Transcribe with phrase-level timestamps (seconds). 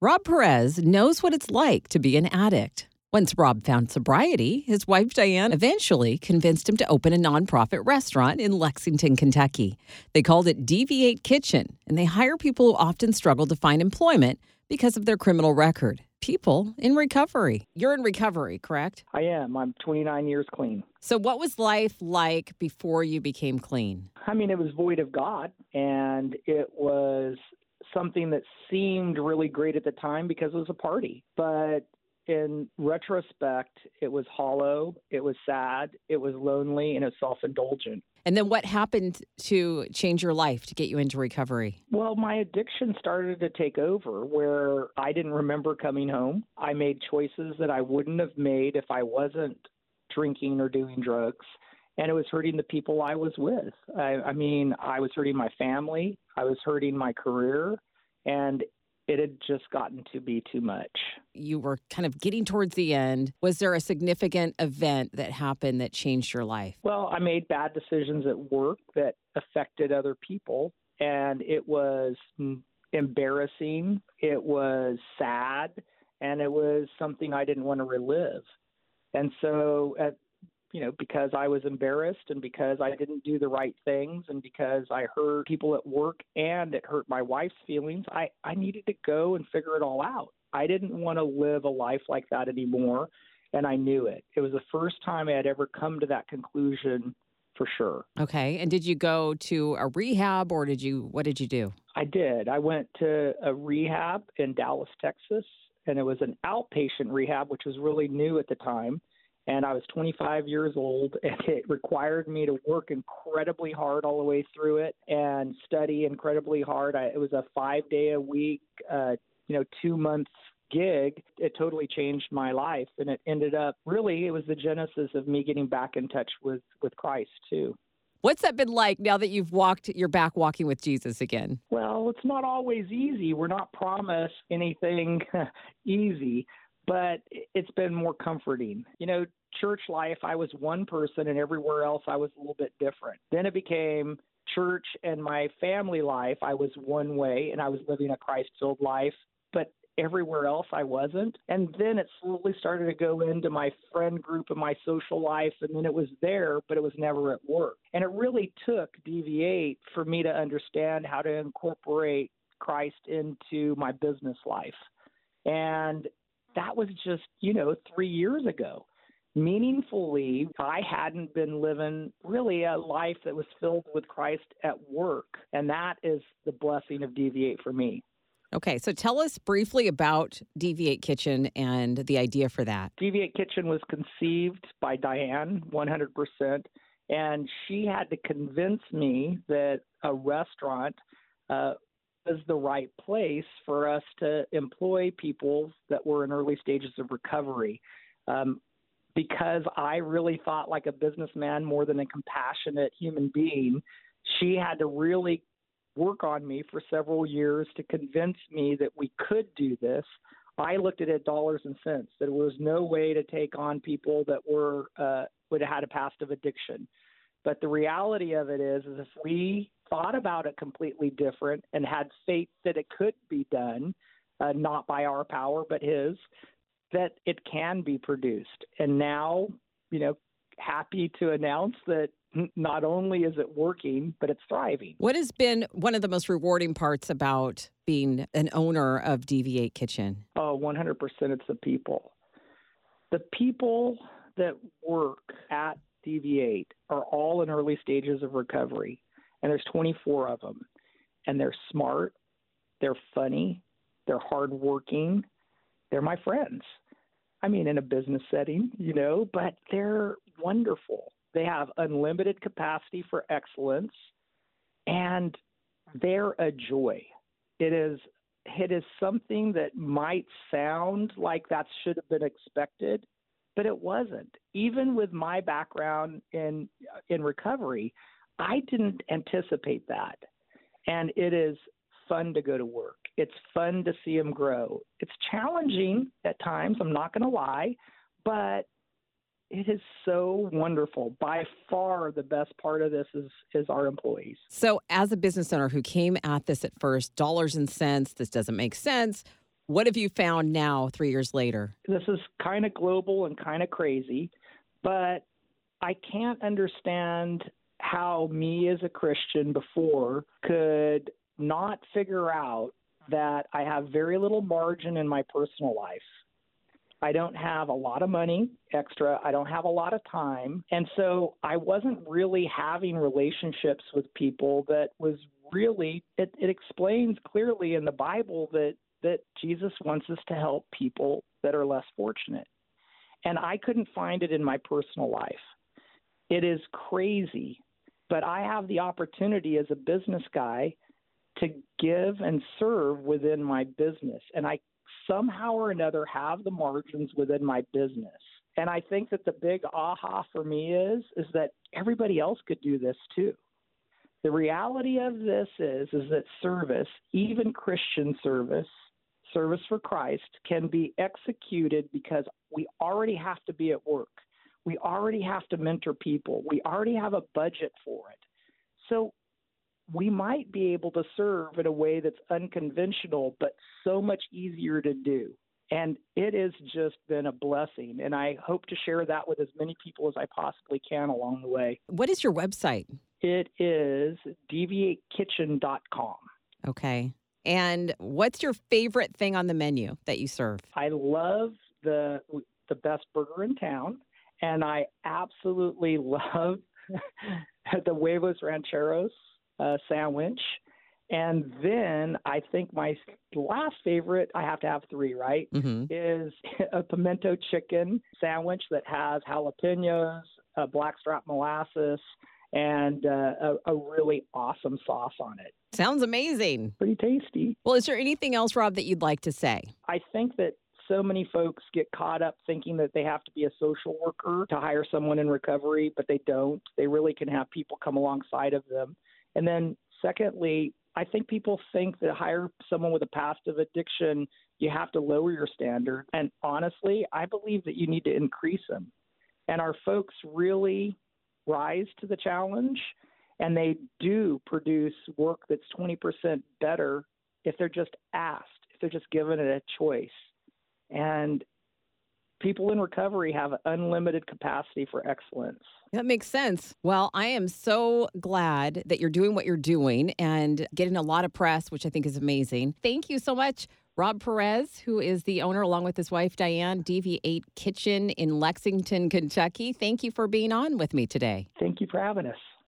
[0.00, 2.86] Rob Perez knows what it's like to be an addict.
[3.12, 8.40] Once Rob found sobriety, his wife Diane eventually convinced him to open a nonprofit restaurant
[8.40, 9.76] in Lexington, Kentucky.
[10.12, 14.38] They called it DV8 Kitchen, and they hire people who often struggle to find employment
[14.68, 16.00] because of their criminal record.
[16.20, 17.64] People in recovery.
[17.74, 19.02] You're in recovery, correct?
[19.12, 19.56] I am.
[19.56, 20.84] I'm 29 years clean.
[21.00, 24.10] So, what was life like before you became clean?
[24.28, 27.36] I mean, it was void of God, and it was
[27.94, 31.24] something that seemed really great at the time because it was a party.
[31.36, 31.86] But
[32.26, 37.38] in retrospect, it was hollow, it was sad, it was lonely, and it was self
[37.42, 38.04] indulgent.
[38.26, 41.80] And then what happened to change your life to get you into recovery?
[41.90, 46.44] Well, my addiction started to take over where I didn't remember coming home.
[46.58, 49.56] I made choices that I wouldn't have made if I wasn't
[50.14, 51.46] drinking or doing drugs.
[51.98, 53.74] And it was hurting the people I was with.
[53.96, 57.76] I, I mean, I was hurting my family, I was hurting my career,
[58.24, 58.62] and
[59.08, 60.90] it had just gotten to be too much.
[61.34, 63.32] You were kind of getting towards the end.
[63.40, 66.76] Was there a significant event that happened that changed your life?
[66.82, 72.16] Well, I made bad decisions at work that affected other people, and it was
[72.92, 75.70] embarrassing, it was sad,
[76.20, 78.42] and it was something I didn't want to relive.
[79.14, 80.16] And so at
[80.72, 84.42] you know, because I was embarrassed and because I didn't do the right things and
[84.42, 88.84] because I hurt people at work and it hurt my wife's feelings, I, I needed
[88.86, 90.28] to go and figure it all out.
[90.52, 93.08] I didn't want to live a life like that anymore,
[93.52, 94.24] and I knew it.
[94.36, 97.14] It was the first time I had ever come to that conclusion
[97.56, 98.04] for sure.
[98.20, 98.58] Okay.
[98.58, 101.72] And did you go to a rehab or did you, what did you do?
[101.96, 102.48] I did.
[102.48, 105.44] I went to a rehab in Dallas, Texas,
[105.86, 109.00] and it was an outpatient rehab, which was really new at the time
[109.48, 114.18] and I was 25 years old, and it required me to work incredibly hard all
[114.18, 116.94] the way through it and study incredibly hard.
[116.94, 118.60] I, it was a five day a week,
[118.92, 119.16] uh,
[119.48, 120.30] you know, two months
[120.70, 121.22] gig.
[121.38, 125.26] It totally changed my life, and it ended up really it was the genesis of
[125.26, 127.74] me getting back in touch with with Christ too.
[128.20, 131.60] What's that been like now that you've walked, you're back walking with Jesus again?
[131.70, 133.32] Well, it's not always easy.
[133.32, 135.20] We're not promised anything
[135.86, 136.44] easy,
[136.88, 137.20] but
[137.54, 138.84] it's been more comforting.
[138.98, 139.26] You know,
[139.60, 143.20] church life, I was one person, and everywhere else, I was a little bit different.
[143.30, 144.18] Then it became
[144.54, 148.48] church and my family life, I was one way, and I was living a Christ
[148.58, 149.14] filled life.
[149.52, 151.36] But everywhere else I wasn't.
[151.48, 155.52] And then it slowly started to go into my friend group and my social life.
[155.60, 157.76] And then it was there, but it was never at work.
[157.92, 163.92] And it really took DV8 for me to understand how to incorporate Christ into my
[163.92, 164.74] business life.
[165.44, 166.06] And
[166.58, 168.86] that was just, you know, three years ago
[169.34, 175.26] meaningfully, I hadn't been living really a life that was filled with Christ at work.
[175.52, 178.02] And that is the blessing of DV8 for me.
[178.54, 182.92] Okay, so tell us briefly about DV8 Kitchen and the idea for that.
[183.00, 186.62] DV8 Kitchen was conceived by Diane 100%,
[187.10, 190.96] and she had to convince me that a restaurant
[191.50, 191.74] uh,
[192.28, 197.10] was the right place for us to employ people that were in early stages of
[197.10, 197.80] recovery.
[198.26, 198.60] Um,
[199.14, 203.82] because I really thought like a businessman more than a compassionate human being,
[204.38, 205.42] she had to really
[205.96, 210.04] work on me for several years to convince me that we could do this.
[210.56, 212.10] I looked at it dollars and cents.
[212.18, 215.84] That there was no way to take on people that were uh, would have had
[215.84, 216.86] a past of addiction.
[217.44, 221.84] But the reality of it is, is if we thought about it completely different and
[221.84, 223.94] had faith that it could be done,
[224.40, 226.16] uh, not by our power but His,
[226.92, 228.64] that it can be produced.
[228.78, 229.48] And now,
[229.90, 230.16] you know,
[230.58, 232.08] happy to announce that
[232.56, 234.94] not only is it working, but it's thriving.
[234.98, 239.74] What has been one of the most rewarding parts about being an owner of DV8
[239.74, 240.24] Kitchen?
[240.36, 242.12] Oh, 100% it's the people.
[243.10, 243.96] The people
[244.36, 244.52] that
[244.86, 249.00] work at DV8 are all in early stages of recovery,
[249.42, 250.60] and there's 24 of them.
[251.26, 252.14] And they're smart,
[252.80, 253.62] they're funny,
[254.06, 255.24] they're hardworking,
[255.90, 256.62] they're my friends.
[257.42, 261.12] I mean, in a business setting, you know, but they're wonderful.
[261.34, 263.92] They have unlimited capacity for excellence,
[264.86, 265.36] and
[265.94, 267.02] they're a joy.
[267.60, 268.00] It is
[268.56, 273.04] it is something that might sound like that should have been expected,
[273.56, 274.34] but it wasn't.
[274.54, 276.68] Even with my background in
[277.08, 277.92] in recovery,
[278.38, 280.18] I didn't anticipate that.
[280.86, 281.56] And it is
[282.08, 282.96] fun to go to work.
[283.16, 284.80] It's fun to see them grow.
[285.00, 287.74] It's challenging at times, I'm not going to lie,
[288.24, 288.66] but
[289.50, 291.16] it is so wonderful.
[291.20, 294.36] By far, the best part of this is is our employees.
[294.50, 298.28] So, as a business owner who came at this at first, dollars and cents, this
[298.28, 299.24] doesn't make sense.
[299.66, 301.74] What have you found now, three years later?
[301.86, 304.30] This is kind of global and kind of crazy,
[304.82, 305.24] but
[305.80, 307.44] I can't understand
[307.80, 312.72] how me as a Christian before could not figure out
[313.10, 316.00] that I have very little margin in my personal life.
[317.00, 319.20] I don't have a lot of money extra.
[319.24, 320.64] I don't have a lot of time.
[320.72, 325.14] And so I wasn't really having relationships with people that was
[325.52, 330.66] really, it, it explains clearly in the Bible that, that Jesus wants us to help
[330.76, 332.46] people that are less fortunate.
[333.24, 335.32] And I couldn't find it in my personal life.
[336.30, 337.60] It is crazy,
[338.08, 340.74] but I have the opportunity as a business guy
[341.38, 344.22] to give and serve within my business.
[344.34, 344.58] And I
[345.08, 348.12] somehow or another have the margins within my business.
[348.56, 352.60] And I think that the big aha for me is is that everybody else could
[352.60, 353.34] do this too.
[354.24, 358.66] The reality of this is is that service, even Christian service,
[359.32, 364.08] service for Christ can be executed because we already have to be at work.
[364.64, 366.42] We already have to mentor people.
[366.50, 368.18] We already have a budget for it.
[368.88, 369.12] So
[369.92, 374.80] we might be able to serve in a way that's unconventional, but so much easier
[374.82, 375.30] to do.
[375.70, 377.98] And it has just been a blessing.
[378.02, 381.42] And I hope to share that with as many people as I possibly can along
[381.42, 381.80] the way.
[381.88, 382.86] What is your website?
[383.20, 384.16] It is
[384.50, 386.16] dv8kitchen.com.
[386.66, 387.12] Okay.
[387.44, 390.60] And what's your favorite thing on the menu that you serve?
[390.74, 391.52] I love
[391.82, 392.20] the
[392.68, 393.98] the best burger in town,
[394.42, 396.58] and I absolutely love
[397.84, 399.10] the huevos rancheros
[399.60, 400.40] uh, sandwich.
[401.10, 402.94] And then I think my
[403.34, 405.48] last favorite, I have to have three, right?
[405.54, 405.84] Mm-hmm.
[405.90, 406.32] Is
[406.72, 410.22] a pimento chicken sandwich that has jalapenos,
[410.56, 411.98] uh, blackstrap molasses,
[412.52, 415.54] and uh, a, a really awesome sauce on it.
[415.74, 416.74] Sounds amazing.
[416.78, 417.56] Pretty tasty.
[417.64, 419.62] Well, is there anything else, Rob, that you'd like to say?
[419.88, 420.54] I think that
[420.88, 424.46] so many folks get caught up thinking that they have to be a social worker
[424.48, 426.62] to hire someone in recovery, but they don't.
[426.76, 428.96] They really can have people come alongside of them
[429.38, 434.26] and then, secondly, I think people think that hire someone with a past of addiction,
[434.58, 436.06] you have to lower your standard.
[436.12, 438.90] And honestly, I believe that you need to increase them.
[439.46, 440.98] And our folks really
[441.46, 442.80] rise to the challenge
[443.38, 447.04] and they do produce work that's 20% better
[447.44, 448.44] if they're just asked,
[448.74, 450.10] if they're just given it a choice.
[450.90, 451.44] And
[452.40, 455.62] people in recovery have unlimited capacity for excellence.
[455.92, 456.74] That makes sense.
[456.82, 461.24] Well, I am so glad that you're doing what you're doing and getting a lot
[461.24, 462.74] of press, which I think is amazing.
[462.82, 463.66] Thank you so much.
[463.96, 469.08] Rob Perez, who is the owner along with his wife Diane, DV8 Kitchen in Lexington,
[469.10, 469.72] Kentucky.
[469.72, 471.48] Thank you for being on with me today.
[471.58, 472.36] Thank you for having us.